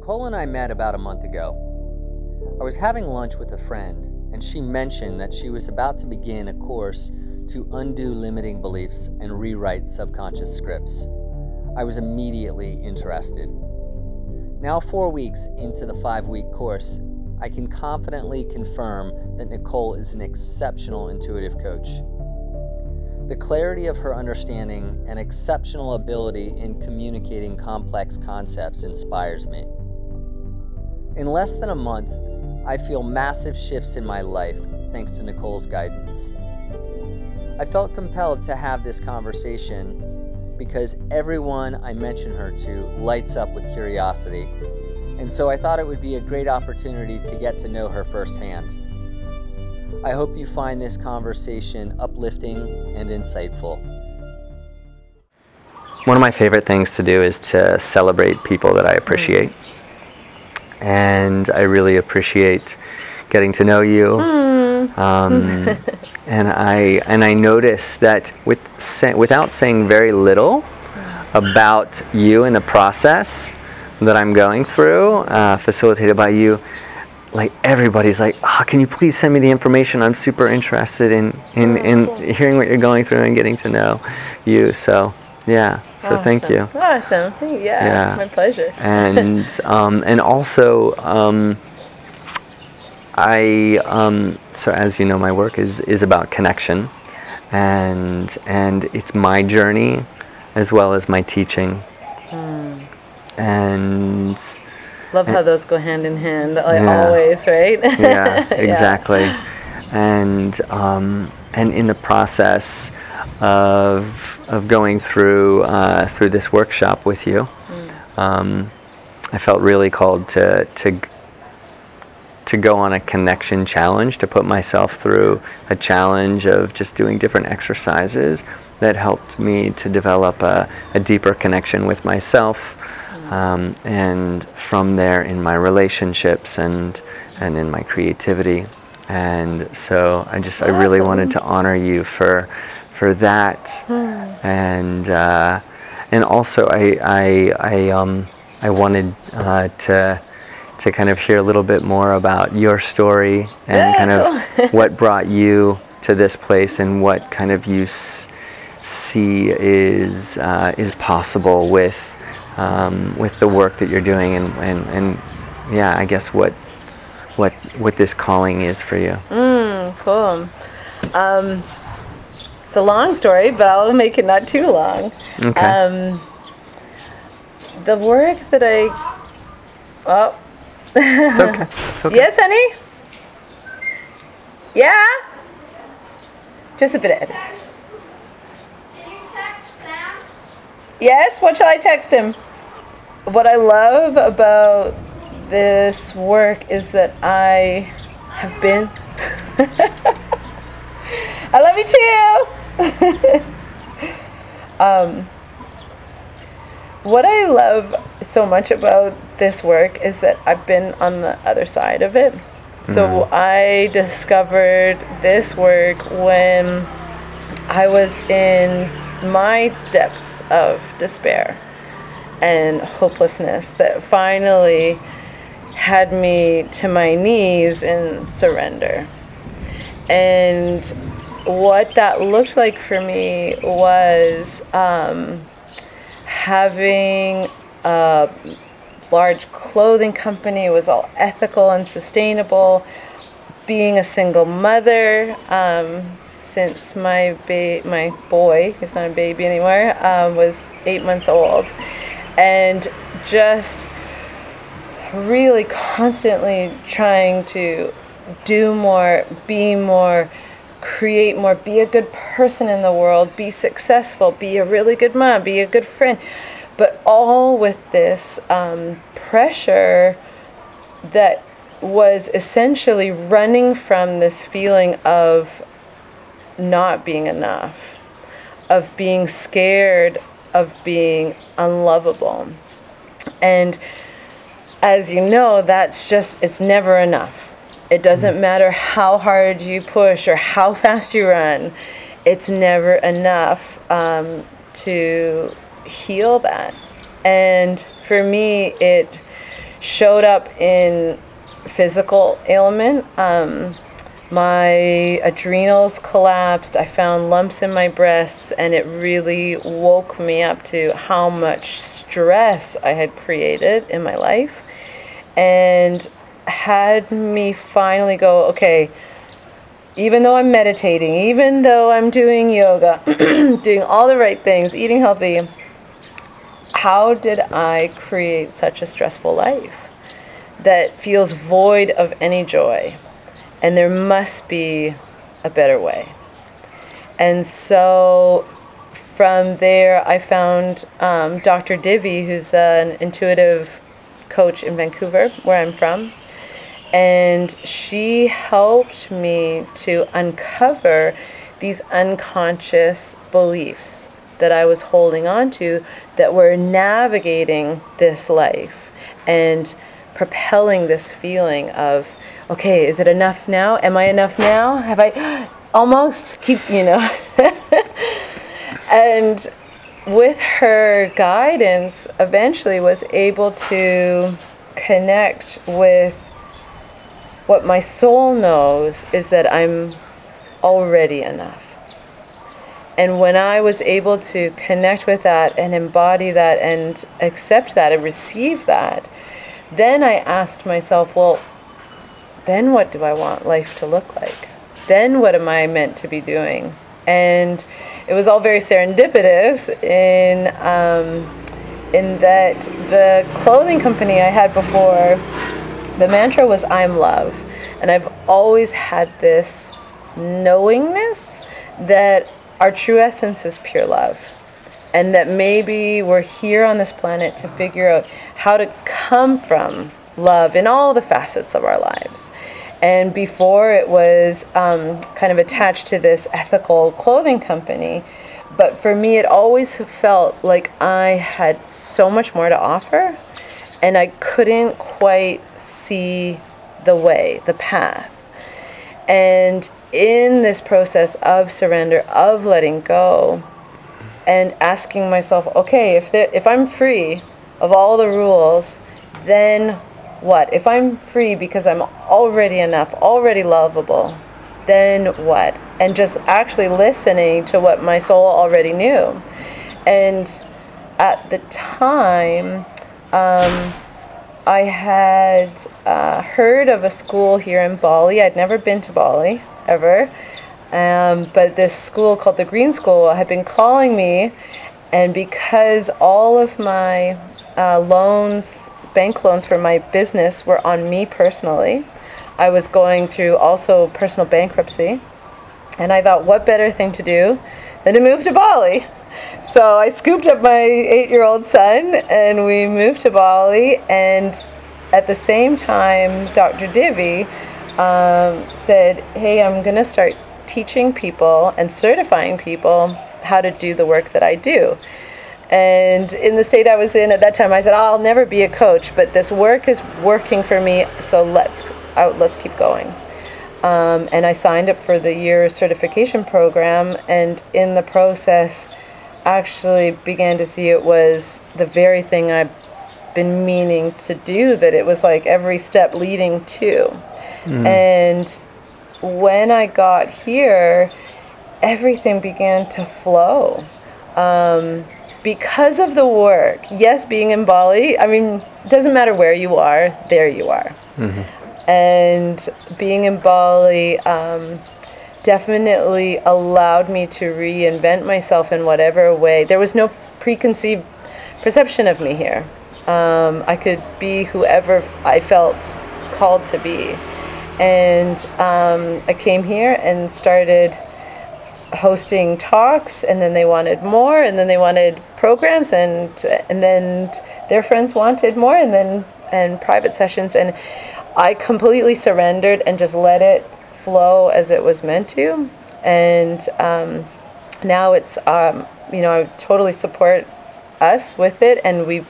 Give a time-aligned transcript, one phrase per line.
[0.00, 1.54] Nicole and I met about a month ago.
[2.58, 6.06] I was having lunch with a friend, and she mentioned that she was about to
[6.06, 7.12] begin a course
[7.48, 11.06] to undo limiting beliefs and rewrite subconscious scripts.
[11.76, 13.50] I was immediately interested.
[14.62, 16.98] Now, four weeks into the five week course,
[17.38, 21.88] I can confidently confirm that Nicole is an exceptional intuitive coach.
[23.28, 29.66] The clarity of her understanding and exceptional ability in communicating complex concepts inspires me.
[31.20, 32.10] In less than a month,
[32.66, 34.56] I feel massive shifts in my life
[34.90, 36.32] thanks to Nicole's guidance.
[37.58, 43.50] I felt compelled to have this conversation because everyone I mention her to lights up
[43.50, 44.48] with curiosity,
[45.18, 48.02] and so I thought it would be a great opportunity to get to know her
[48.02, 48.66] firsthand.
[50.02, 52.56] I hope you find this conversation uplifting
[52.96, 53.78] and insightful.
[56.06, 59.50] One of my favorite things to do is to celebrate people that I appreciate.
[59.50, 59.76] Mm.
[60.80, 62.76] And I really appreciate
[63.30, 64.20] getting to know you.
[64.96, 65.68] Um,
[66.26, 70.64] and I and I notice that with sa- without saying very little
[71.34, 73.54] about you and the process
[74.00, 76.58] that I'm going through, uh, facilitated by you,
[77.32, 80.02] like everybody's like, oh, can you please send me the information?
[80.02, 84.00] I'm super interested in in, in hearing what you're going through and getting to know
[84.44, 84.72] you.
[84.72, 85.14] So
[85.50, 86.68] yeah, so thank you.
[86.74, 87.32] Awesome.
[87.40, 88.16] Thank- Yeah, Yeah.
[88.16, 88.70] my pleasure.
[88.78, 91.56] and um, and also um,
[93.14, 96.88] I um, so as you know my work is is about connection
[97.52, 100.04] and and it's my journey
[100.54, 101.82] as well as my teaching
[103.38, 104.38] and
[105.12, 107.04] Love how those go hand in hand, like Yeah.
[107.06, 107.80] always, right?
[107.98, 109.26] yeah exactly
[109.92, 112.92] and um, and in the process
[113.40, 117.48] of of going through uh, through this workshop with you.
[118.16, 118.70] Um,
[119.32, 121.00] I felt really called to to
[122.46, 127.16] to go on a connection challenge to put myself through a challenge of just doing
[127.16, 128.42] different exercises
[128.80, 132.76] that helped me to develop a, a deeper connection with myself
[133.30, 137.00] um, and from there in my relationships and
[137.38, 138.66] and in my creativity.
[139.08, 142.48] And so I just I really wanted to honor you for
[143.00, 143.82] for that
[144.44, 145.58] and uh,
[146.12, 147.26] and also I I
[147.74, 148.28] I um
[148.60, 150.20] I wanted uh, to
[150.80, 154.98] to kind of hear a little bit more about your story and kind of what
[154.98, 158.26] brought you to this place and what kind of you s-
[158.82, 161.98] see is uh, is possible with
[162.58, 165.06] um, with the work that you're doing and, and, and
[165.72, 166.52] yeah I guess what
[167.36, 169.16] what what this calling is for you.
[169.30, 170.46] Mm, cool.
[171.14, 171.62] Um,
[172.70, 175.10] it's a long story, but I'll make it not too long.
[175.42, 175.60] Okay.
[175.60, 176.20] Um,
[177.84, 178.86] the work that I.
[180.06, 180.38] Oh.
[180.94, 181.62] it's okay.
[181.62, 182.14] It's okay.
[182.14, 182.74] Yes, honey?
[184.76, 185.04] Yeah?
[186.78, 187.28] Just a bit of.
[187.28, 187.50] Can
[189.10, 190.16] you text Sam?
[191.00, 192.34] Yes, what shall I text him?
[193.24, 194.94] What I love about
[195.48, 197.92] this work is that I
[198.28, 198.88] have been.
[201.52, 202.59] I love you too!
[204.80, 205.28] um,
[207.02, 211.64] what I love so much about this work is that I've been on the other
[211.64, 212.34] side of it.
[212.84, 216.84] So I discovered this work when
[217.68, 218.90] I was in
[219.30, 221.56] my depths of despair
[222.40, 224.98] and hopelessness that finally
[225.74, 229.06] had me to my knees in surrender.
[230.08, 230.82] And
[231.44, 235.44] what that looked like for me was um,
[236.24, 237.48] having
[237.84, 238.30] a
[239.10, 242.84] large clothing company, was all ethical and sustainable.
[243.66, 249.94] Being a single mother um, since my ba- my boy, he's not a baby anymore,
[250.04, 251.72] um, was eight months old,
[252.36, 252.88] and
[253.26, 253.86] just
[255.14, 257.92] really constantly trying to
[258.44, 260.30] do more, be more,
[260.80, 265.14] create more, be a good person in the world, be successful, be a really good
[265.14, 266.18] mom, be a good friend,
[266.76, 270.16] but all with this um, pressure
[271.12, 271.44] that
[271.80, 275.64] was essentially running from this feeling of
[276.58, 277.94] not being enough,
[278.68, 280.18] of being scared
[280.54, 282.48] of being unlovable.
[283.40, 283.78] And
[284.82, 287.49] as you know, that's just, it's never enough.
[287.90, 291.72] It doesn't matter how hard you push or how fast you run,
[292.24, 294.44] it's never enough um,
[294.74, 295.54] to
[295.84, 296.74] heal that.
[297.24, 299.20] And for me, it
[299.80, 301.18] showed up in
[301.66, 303.06] physical ailment.
[303.18, 303.74] Um,
[304.30, 304.68] my
[305.24, 306.76] adrenals collapsed.
[306.76, 311.80] I found lumps in my breasts, and it really woke me up to how much
[311.80, 314.62] stress I had created in my life
[315.36, 316.08] and
[316.50, 318.90] had me finally go, okay,
[319.96, 323.02] even though I'm meditating, even though I'm doing yoga,
[323.62, 325.48] doing all the right things, eating healthy,
[326.72, 329.88] how did I create such a stressful life
[330.60, 332.96] that feels void of any joy?
[333.62, 334.94] And there must be
[335.44, 336.08] a better way.
[337.18, 338.46] And so
[338.92, 341.76] from there, I found um, Dr.
[341.76, 343.80] Divi, who's an intuitive
[344.30, 346.12] coach in Vancouver, where I'm from.
[346.92, 351.16] And she helped me to uncover
[351.60, 354.08] these unconscious beliefs
[354.38, 355.84] that I was holding on to
[356.16, 358.90] that were navigating this life
[359.26, 359.72] and
[360.14, 362.14] propelling this feeling of
[362.50, 363.78] okay, is it enough now?
[363.80, 364.76] Am I enough now?
[364.76, 367.10] Have I almost keep, you know?
[368.90, 369.46] and
[370.06, 374.36] with her guidance, eventually was able to
[374.74, 376.29] connect with
[377.50, 379.92] what my soul knows is that I'm
[380.62, 381.74] already enough.
[382.96, 387.90] And when I was able to connect with that and embody that and accept that
[387.90, 389.10] and receive that,
[389.72, 391.40] then I asked myself, well,
[392.46, 394.48] then what do I want life to look like?
[394.86, 396.72] Then what am I meant to be doing?
[397.08, 397.66] And
[398.06, 401.26] it was all very serendipitous in um,
[401.92, 402.60] in that
[402.90, 405.18] the clothing company I had before,
[406.00, 407.40] the mantra was "I'm love,"
[407.80, 409.70] and I've always had this
[410.16, 411.40] knowingness
[411.78, 412.26] that
[412.58, 414.20] our true essence is pure love
[414.92, 419.90] and that maybe we're here on this planet to figure out how to come from
[420.16, 422.30] love in all the facets of our lives.
[422.82, 428.02] And before it was um, kind of attached to this ethical clothing company.
[428.56, 433.16] But for me, it always felt like I had so much more to offer,
[433.82, 436.38] and I couldn't quite see
[436.84, 438.10] the way, the path.
[439.08, 443.42] And in this process of surrender, of letting go,
[444.26, 447.22] and asking myself, okay, if there, if I'm free
[447.60, 448.78] of all the rules,
[449.24, 449.74] then
[450.20, 450.52] what?
[450.52, 454.16] If I'm free because I'm already enough, already lovable,
[454.66, 455.58] then what?
[455.80, 459.20] And just actually listening to what my soul already knew.
[459.86, 460.30] And
[460.98, 462.66] at the time,
[463.12, 463.72] um,
[464.46, 468.22] I had uh, heard of a school here in Bali.
[468.22, 470.10] I'd never been to Bali ever.
[470.72, 474.32] Um, but this school called the Green School had been calling me,
[474.92, 477.18] and because all of my
[477.56, 481.84] uh, loans bank loans for my business were on me personally.
[482.38, 485.00] I was going through also personal bankruptcy.
[485.78, 487.38] And I thought, what better thing to do
[487.84, 488.86] than to move to Bali?
[489.42, 493.76] So I scooped up my eight year old son and we moved to Bali.
[493.88, 494.34] And
[494.92, 496.66] at the same time, Dr.
[496.72, 497.24] Divi
[497.78, 500.14] um, said, Hey, I'm going to start
[500.46, 502.88] teaching people and certifying people
[503.22, 504.76] how to do the work that I do.
[505.50, 508.42] And in the state I was in at that time, I said, I'll never be
[508.42, 511.64] a coach, but this work is working for me, so let's
[511.96, 512.86] let's keep going.
[513.64, 518.68] Um, and I signed up for the year certification program, and in the process,
[519.24, 522.50] actually began to see it was the very thing I've
[523.14, 524.56] been meaning to do.
[524.56, 527.02] That it was like every step leading to,
[527.44, 527.66] mm.
[527.66, 528.28] and
[529.02, 530.90] when I got here,
[531.62, 533.64] everything began to flow.
[534.16, 534.84] Um,
[535.22, 539.56] because of the work, yes, being in Bali, I mean, it doesn't matter where you
[539.56, 540.74] are, there you are.
[540.96, 541.70] Mm-hmm.
[541.70, 542.48] And
[542.78, 544.58] being in Bali um,
[545.22, 549.44] definitely allowed me to reinvent myself in whatever way.
[549.44, 550.84] There was no preconceived
[551.42, 552.48] perception of me here.
[552.86, 555.76] Um, I could be whoever I felt
[556.12, 556.96] called to be.
[557.60, 560.76] And um, I came here and started
[561.72, 566.10] hosting talks and then they wanted more and then they wanted programs and
[566.48, 567.12] and then
[567.48, 570.52] their friends wanted more and then and private sessions and
[571.16, 573.48] I completely surrendered and just let it
[573.82, 575.48] flow as it was meant to
[575.82, 577.06] and um,
[577.64, 580.26] now it's um, you know I totally support
[580.80, 582.08] us with it and we've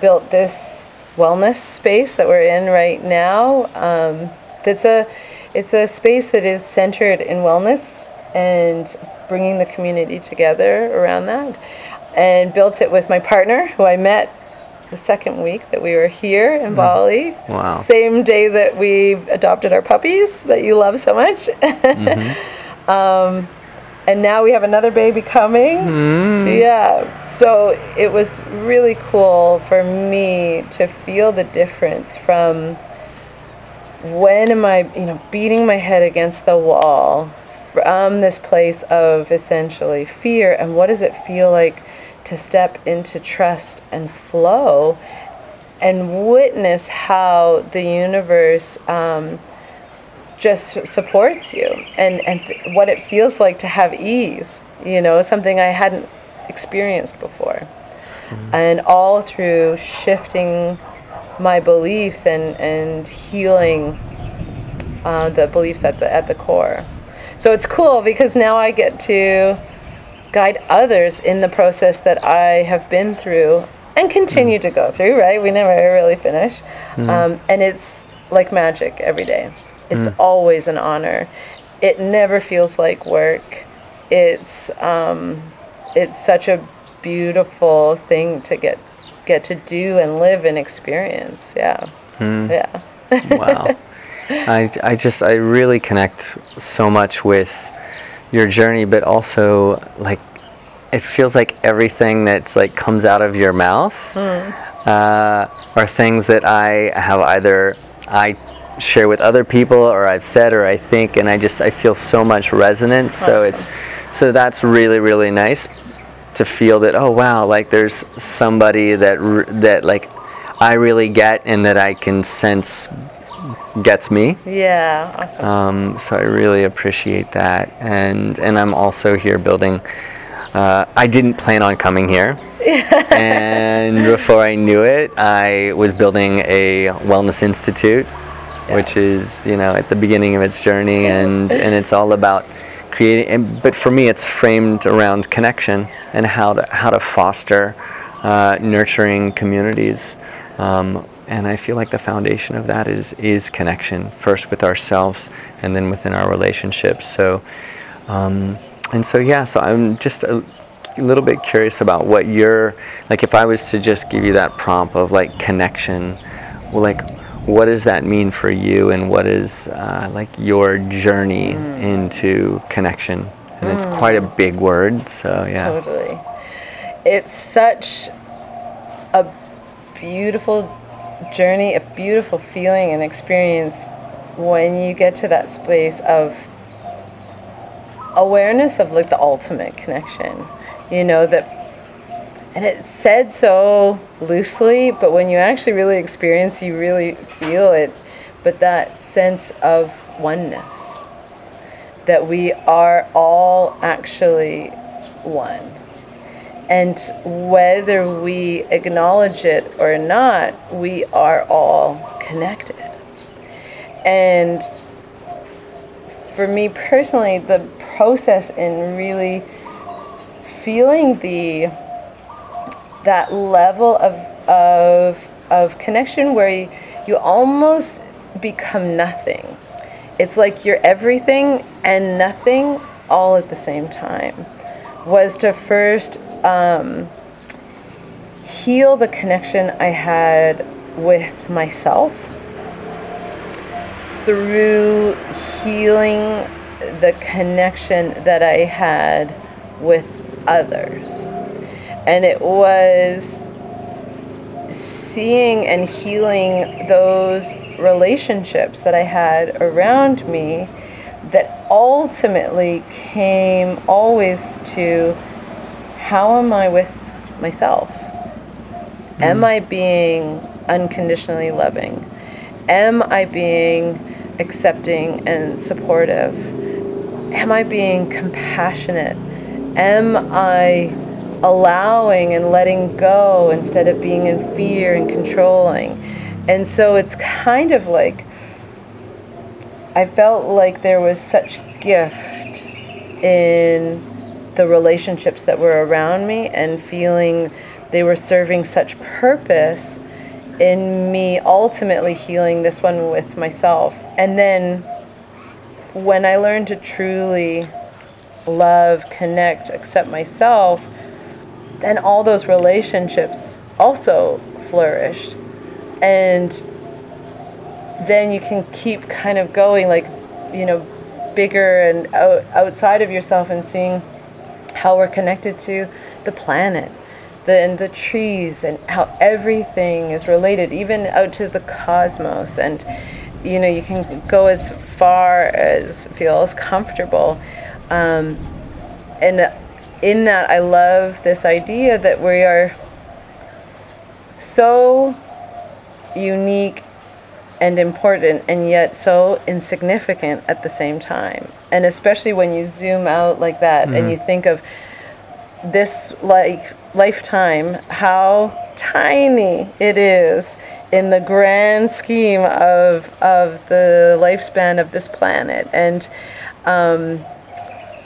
[0.00, 0.84] built this
[1.16, 4.30] wellness space that we're in right now um,
[4.64, 5.06] that's a
[5.54, 8.94] it's a space that is centered in wellness and
[9.28, 11.58] bringing the community together around that.
[12.14, 14.30] And built it with my partner, who I met
[14.90, 17.32] the second week that we were here in Bali.
[17.32, 17.48] Mm.
[17.48, 17.80] Wow.
[17.80, 21.48] Same day that we adopted our puppies that you love so much.
[21.86, 22.90] Mm-hmm.
[22.90, 23.48] um,
[24.06, 25.78] and now we have another baby coming.
[25.78, 26.60] Mm.
[26.60, 27.20] Yeah.
[27.20, 32.76] So it was really cool for me to feel the difference from
[34.02, 37.30] when am I, you know, beating my head against the wall
[37.72, 41.82] from this place of essentially fear and what does it feel like
[42.26, 44.98] to step into trust and flow
[45.80, 49.38] and witness how the universe um,
[50.38, 55.60] just supports you and, and what it feels like to have ease, you know, something
[55.60, 56.08] I hadn't
[56.48, 57.66] experienced before.
[58.52, 60.78] And all through shifting
[61.38, 63.96] my beliefs and, and healing
[65.04, 66.84] uh, the beliefs at the, at the core.
[67.36, 69.60] So it's cool because now I get to
[70.36, 73.64] guide others in the process that I have been through
[73.96, 75.42] and continue to go through, right?
[75.42, 76.60] We never really finish.
[77.08, 79.50] Um, and it's like magic every day.
[79.88, 81.26] It's always an honor.
[81.80, 83.64] It never feels like work.
[84.10, 85.42] It's um,
[85.94, 86.58] it's such a
[87.00, 88.78] beautiful thing to get
[89.24, 91.54] get to do and live and experience.
[91.56, 91.88] Yeah.
[92.50, 92.82] Yeah.
[93.30, 93.74] wow.
[94.28, 97.52] I, I just, I really connect so much with
[98.32, 100.20] your journey, but also like,
[100.92, 103.94] it feels like everything that's like comes out of your mouth
[104.86, 108.36] uh, are things that I have either I
[108.78, 111.94] share with other people or I've said or I think, and I just I feel
[111.94, 113.16] so much resonance.
[113.16, 113.66] So it's
[114.12, 115.68] so that's really really nice
[116.34, 119.18] to feel that oh wow like there's somebody that
[119.62, 120.10] that like
[120.60, 122.88] I really get and that I can sense
[123.82, 124.36] gets me.
[124.44, 125.14] Yeah.
[125.18, 125.44] Awesome.
[125.44, 129.80] Um, so I really appreciate that, and and I'm also here building.
[130.54, 132.38] Uh, I didn't plan on coming here,
[133.10, 138.06] and before I knew it, I was building a wellness institute,
[138.70, 142.46] which is you know at the beginning of its journey, and and it's all about
[142.90, 143.26] creating.
[143.28, 147.74] And, but for me, it's framed around connection and how to how to foster
[148.22, 150.16] uh, nurturing communities.
[150.58, 155.28] Um, and I feel like the foundation of that is is connection first with ourselves
[155.62, 157.06] and then within our relationships.
[157.14, 157.42] So,
[158.08, 158.56] um,
[158.92, 159.44] and so yeah.
[159.44, 160.44] So I'm just a,
[160.98, 162.74] little bit curious about what your
[163.10, 163.22] like.
[163.22, 166.16] If I was to just give you that prompt of like connection,
[166.72, 167.02] well, like
[167.46, 173.28] what does that mean for you, and what is uh, like your journey into connection?
[173.60, 175.08] And it's quite a big word.
[175.08, 175.68] So yeah.
[175.68, 176.18] Totally.
[177.04, 178.08] It's such
[179.12, 179.32] a
[179.94, 180.62] beautiful
[181.34, 183.86] journey, a beautiful feeling and experience
[184.36, 186.36] when you get to that space of
[188.14, 190.46] awareness of like the ultimate connection.
[190.90, 191.56] You know, that
[192.54, 197.92] and it's said so loosely, but when you actually really experience, you really feel it.
[198.42, 200.94] But that sense of oneness,
[202.06, 204.68] that we are all actually
[205.22, 205.70] one.
[206.68, 212.76] And whether we acknowledge it or not, we are all connected.
[214.04, 214.62] And
[216.34, 219.42] for me personally, the process in really
[220.62, 221.70] feeling the
[223.04, 224.14] that level of
[224.48, 226.68] of of connection where you,
[227.06, 228.02] you almost
[228.40, 229.56] become nothing.
[230.18, 234.34] It's like you're everything and nothing all at the same time.
[235.06, 237.08] Was to first um,
[238.42, 240.66] heal the connection I had
[240.98, 242.20] with myself
[244.24, 245.14] through
[245.62, 246.50] healing
[247.00, 249.32] the connection that I had
[249.80, 251.24] with others.
[252.06, 253.38] And it was
[254.70, 260.68] seeing and healing those relationships that I had around me
[261.30, 265.14] that ultimately came always to
[265.98, 266.92] how am I with
[267.40, 267.90] myself?
[269.20, 269.44] Am hmm.
[269.44, 272.04] I being unconditionally loving?
[272.68, 273.98] Am I being
[274.38, 276.34] accepting and supportive?
[277.32, 279.16] Am I being compassionate?
[279.76, 280.94] Am I
[281.42, 285.92] allowing and letting go instead of being in fear and controlling?
[286.48, 288.24] And so it's kind of like
[289.96, 292.60] I felt like there was such gift
[293.22, 297.50] in the relationships that were around me and feeling
[297.92, 299.98] they were serving such purpose
[300.60, 303.96] in me ultimately healing this one with myself.
[304.18, 304.82] And then
[305.94, 307.66] when I learned to truly
[308.46, 310.84] love, connect, accept myself,
[311.80, 315.38] then all those relationships also flourished.
[316.02, 316.52] And
[318.06, 320.06] then you can keep kind of going, like,
[320.52, 320.86] you know,
[321.34, 324.02] bigger and out, outside of yourself and seeing
[324.74, 325.88] how we're connected to
[326.24, 326.90] the planet
[327.46, 332.58] and the trees and how everything is related, even out to the cosmos.
[332.58, 332.84] And,
[333.44, 337.40] you know, you can go as far as feels comfortable.
[337.90, 338.36] Um,
[339.20, 339.52] and
[340.02, 342.76] in that, I love this idea that we are
[344.40, 345.14] so
[346.14, 346.82] unique
[347.60, 351.50] and important and yet so insignificant at the same time.
[351.70, 354.62] And especially when you zoom out like that and you think of
[355.64, 360.56] this like lifetime how tiny it is
[360.92, 365.68] in the grand scheme of of the lifespan of this planet.
[365.72, 366.08] And
[366.66, 367.24] um,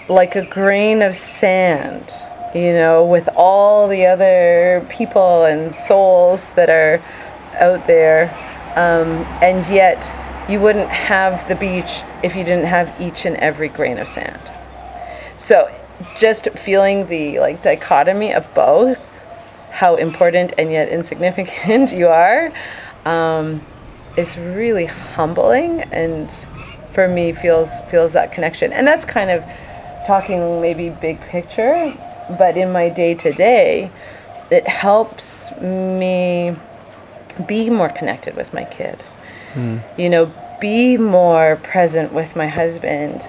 [0.09, 2.13] like a grain of sand
[2.55, 7.01] you know with all the other people and souls that are
[7.61, 8.27] out there
[8.77, 10.13] um, and yet
[10.49, 14.41] you wouldn't have the beach if you didn't have each and every grain of sand.
[15.37, 15.73] So
[16.19, 18.99] just feeling the like dichotomy of both
[19.71, 22.53] how important and yet insignificant you are
[23.05, 23.65] um,
[24.17, 26.31] is really humbling and
[26.93, 28.73] for me feels feels that connection.
[28.73, 29.45] And that's kind of
[30.07, 31.95] talking maybe big picture
[32.39, 33.91] but in my day to day
[34.51, 36.57] it helps me
[37.33, 39.03] be more connected with my kid.
[39.99, 43.29] You know be more present with my husband.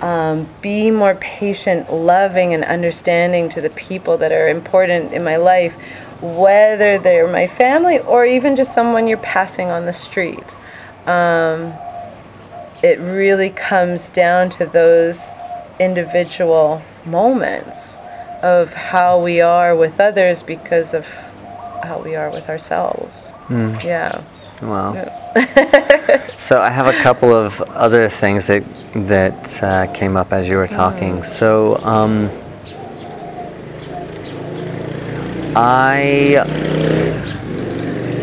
[0.00, 5.36] Um, be more patient, loving, and understanding to the people that are important in my
[5.36, 5.74] life,
[6.20, 10.44] whether they're my family or even just someone you're passing on the street.
[11.06, 11.72] Um,
[12.82, 15.30] it really comes down to those
[15.80, 17.96] individual moments
[18.42, 21.06] of how we are with others because of
[21.86, 23.32] how we are with ourselves.
[23.50, 24.22] Yeah.
[24.62, 24.92] Wow.
[26.38, 28.64] so I have a couple of other things that
[29.08, 31.22] that uh, came up as you were talking.
[31.24, 32.30] So um,
[35.54, 36.42] I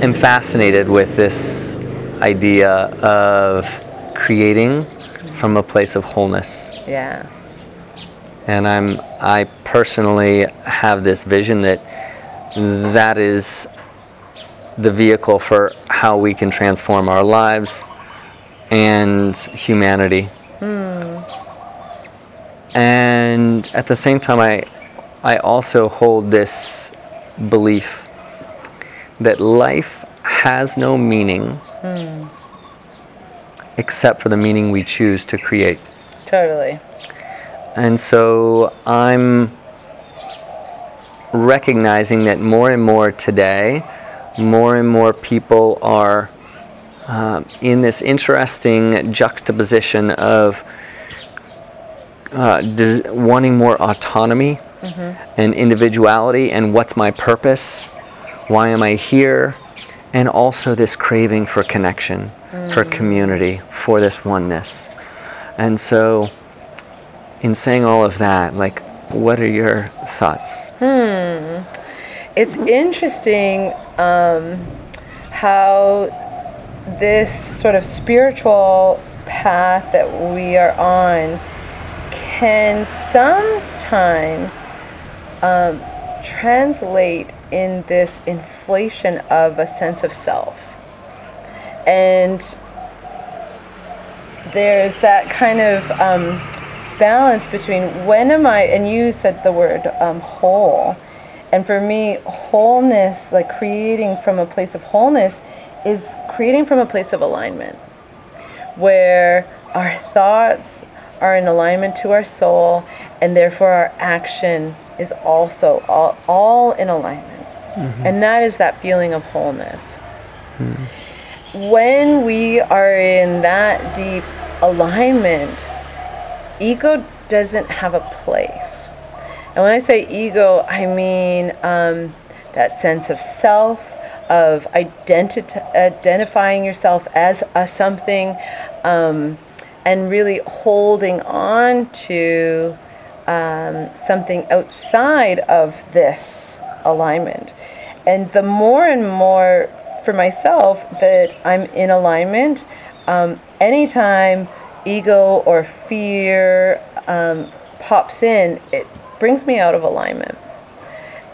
[0.02, 1.78] am fascinated with this
[2.21, 2.71] idea
[3.02, 3.67] of
[4.15, 4.86] creating
[5.39, 6.69] from a place of wholeness.
[6.88, 7.30] Yeah.
[8.47, 11.80] and I'm I personally have this vision that
[12.56, 13.68] that is
[14.78, 17.84] the vehicle for how we can transform our lives
[18.72, 20.30] and humanity.
[22.74, 24.63] And at the same time, I
[25.24, 26.92] I also hold this
[27.50, 28.04] belief
[29.22, 31.60] that life has no meaning
[33.78, 35.80] except for the meaning we choose to create.
[36.26, 36.80] Totally.
[37.76, 39.52] And so I'm
[41.34, 43.84] recognizing that more and more today,
[44.38, 46.30] more and more people are
[47.08, 50.63] um, in this interesting juxtaposition of
[52.32, 54.60] uh, des- wanting more autonomy
[55.38, 57.88] and individuality and what's my purpose,
[58.48, 59.56] why am I here,
[60.13, 62.32] and also this craving for connection,
[62.74, 64.88] for community, for this oneness.
[65.58, 66.30] And so,
[67.41, 68.82] in saying all of that, like,
[69.13, 70.65] what are your thoughts?
[70.80, 71.63] Hmm.
[72.36, 74.65] It's interesting um,
[75.30, 76.10] how
[76.99, 81.39] this sort of spiritual path that we are on
[82.12, 84.65] can sometimes
[85.41, 85.80] um,
[86.23, 90.76] translate in this inflation of a sense of self.
[91.86, 92.41] And
[94.54, 96.53] there's that kind of um,
[96.99, 100.95] balance between when am I, and you said the word um, whole.
[101.51, 105.41] And for me, wholeness, like creating from a place of wholeness,
[105.86, 107.75] is creating from a place of alignment
[108.75, 110.84] where our thoughts
[111.21, 112.84] are in alignment to our soul,
[113.21, 117.47] and therefore our action is also all, all in alignment.
[118.06, 119.93] And that is that feeling of wholeness.
[121.53, 124.23] When we are in that deep
[124.62, 125.67] alignment,
[126.60, 128.89] ego doesn't have a place.
[129.56, 132.16] And when I say ego, I mean um,
[132.54, 133.92] that sense of self,
[134.30, 138.38] of identi- identifying yourself as a something,
[138.84, 139.38] um,
[139.86, 142.78] and really holding on to
[143.28, 147.54] um, something outside of this alignment.
[148.06, 149.70] And the more and more
[150.04, 152.66] for myself that I'm in alignment,
[153.08, 154.48] um, anytime
[154.86, 158.88] ego or fear um, pops in, it
[159.19, 160.38] brings me out of alignment.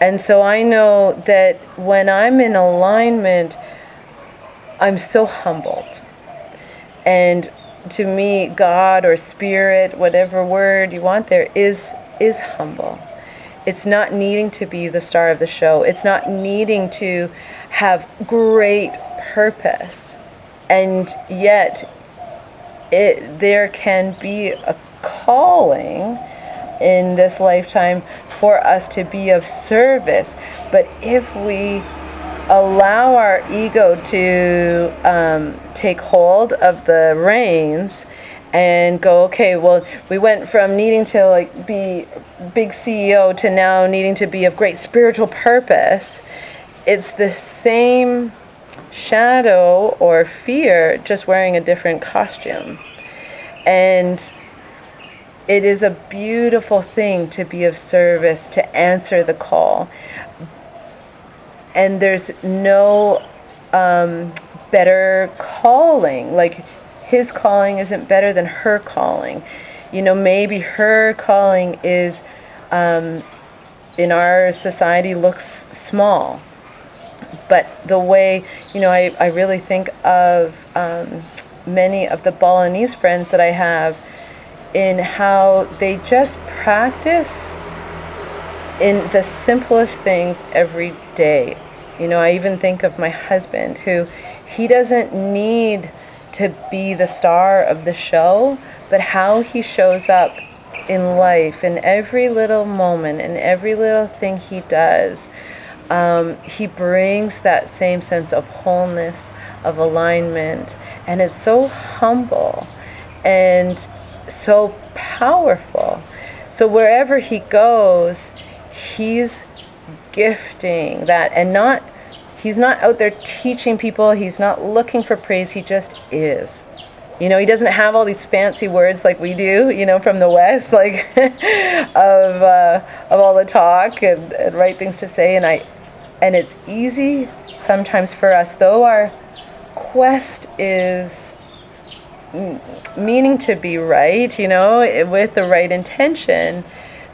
[0.00, 3.58] And so I know that when I'm in alignment,
[4.80, 6.02] I'm so humbled.
[7.04, 7.50] And
[7.90, 12.98] to me, God or spirit, whatever word you want there, is is humble.
[13.66, 15.82] It's not needing to be the star of the show.
[15.82, 17.30] It's not needing to
[17.70, 18.92] have great
[19.32, 20.16] purpose.
[20.68, 21.90] And yet
[22.92, 26.18] it there can be a calling
[26.80, 28.02] in this lifetime
[28.38, 30.34] for us to be of service.
[30.72, 31.82] But if we
[32.48, 38.06] allow our ego to um, take hold of the reins
[38.52, 42.04] and go okay well we went from needing to like be
[42.52, 46.20] big ceo to now needing to be of great spiritual purpose
[46.86, 48.32] it's the same
[48.90, 52.78] shadow or fear just wearing a different costume
[53.66, 54.32] and
[55.50, 59.90] it is a beautiful thing to be of service, to answer the call.
[61.74, 63.20] And there's no
[63.72, 64.32] um,
[64.70, 66.36] better calling.
[66.36, 66.64] Like
[67.02, 69.42] his calling isn't better than her calling.
[69.92, 72.22] You know, maybe her calling is,
[72.70, 73.24] um,
[73.98, 76.40] in our society, looks small.
[77.48, 81.22] But the way, you know, I, I really think of um,
[81.66, 83.98] many of the Balinese friends that I have
[84.74, 87.54] in how they just practice
[88.80, 91.56] in the simplest things every day.
[91.98, 94.06] You know, I even think of my husband who
[94.46, 95.90] he doesn't need
[96.32, 100.34] to be the star of the show, but how he shows up
[100.88, 105.28] in life, in every little moment, in every little thing he does.
[105.90, 109.30] Um, he brings that same sense of wholeness,
[109.64, 110.76] of alignment,
[111.06, 112.66] and it's so humble.
[113.24, 113.86] And
[114.30, 116.02] so powerful.
[116.48, 118.32] So wherever he goes,
[118.72, 119.44] he's
[120.12, 121.82] gifting that and not
[122.36, 126.64] he's not out there teaching people, he's not looking for praise, he just is.
[127.20, 130.18] You know, he doesn't have all these fancy words like we do, you know, from
[130.18, 135.36] the West, like of uh, of all the talk and, and right things to say.
[135.36, 135.66] And I,
[136.22, 137.28] and it's easy
[137.58, 139.12] sometimes for us, though our
[139.74, 141.32] quest is
[142.96, 146.64] meaning to be right, you know, with the right intention,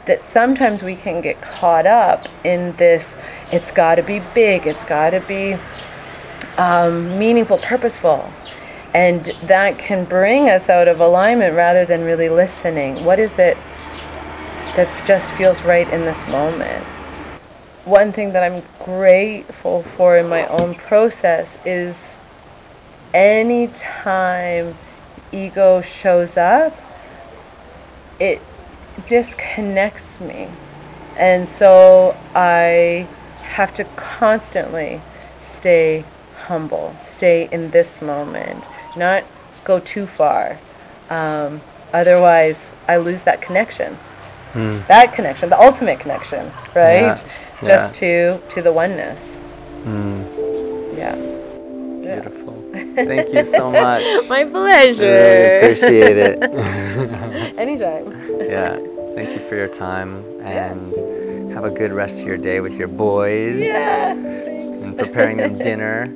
[0.05, 3.17] that sometimes we can get caught up in this
[3.51, 5.57] it's got to be big, it's got to be
[6.57, 8.31] um, meaningful, purposeful.
[8.93, 13.03] And that can bring us out of alignment rather than really listening.
[13.03, 13.57] What is it
[14.75, 16.85] that just feels right in this moment?
[17.87, 22.17] One thing that I'm grateful for in my own process is
[23.13, 24.77] anytime
[25.31, 26.77] ego shows up,
[28.19, 28.41] it
[29.07, 30.49] disconnects me.
[31.17, 33.07] And so I
[33.41, 35.01] have to constantly
[35.39, 36.03] stay
[36.35, 38.65] humble, stay in this moment,
[38.97, 39.23] not
[39.63, 40.59] go too far.
[41.09, 41.61] Um,
[41.93, 43.97] otherwise, I lose that connection.
[44.57, 44.87] Mm.
[44.87, 47.01] That connection, the ultimate connection, right?
[47.01, 47.21] Yeah.
[47.63, 48.37] Just yeah.
[48.37, 49.37] to to the oneness.
[49.83, 50.97] Mm.
[50.97, 51.15] Yeah.
[52.01, 52.55] Beautiful.
[52.95, 54.03] Thank you so much.
[54.29, 55.11] My pleasure.
[55.11, 56.43] Really appreciate it.
[57.59, 58.05] Anytime.
[58.41, 58.77] yeah.
[59.13, 61.53] Thank you for your time and yeah.
[61.53, 63.59] have a good rest of your day with your boys.
[63.59, 64.15] Yeah.
[64.15, 64.81] Thanks.
[64.81, 66.07] And preparing them dinner.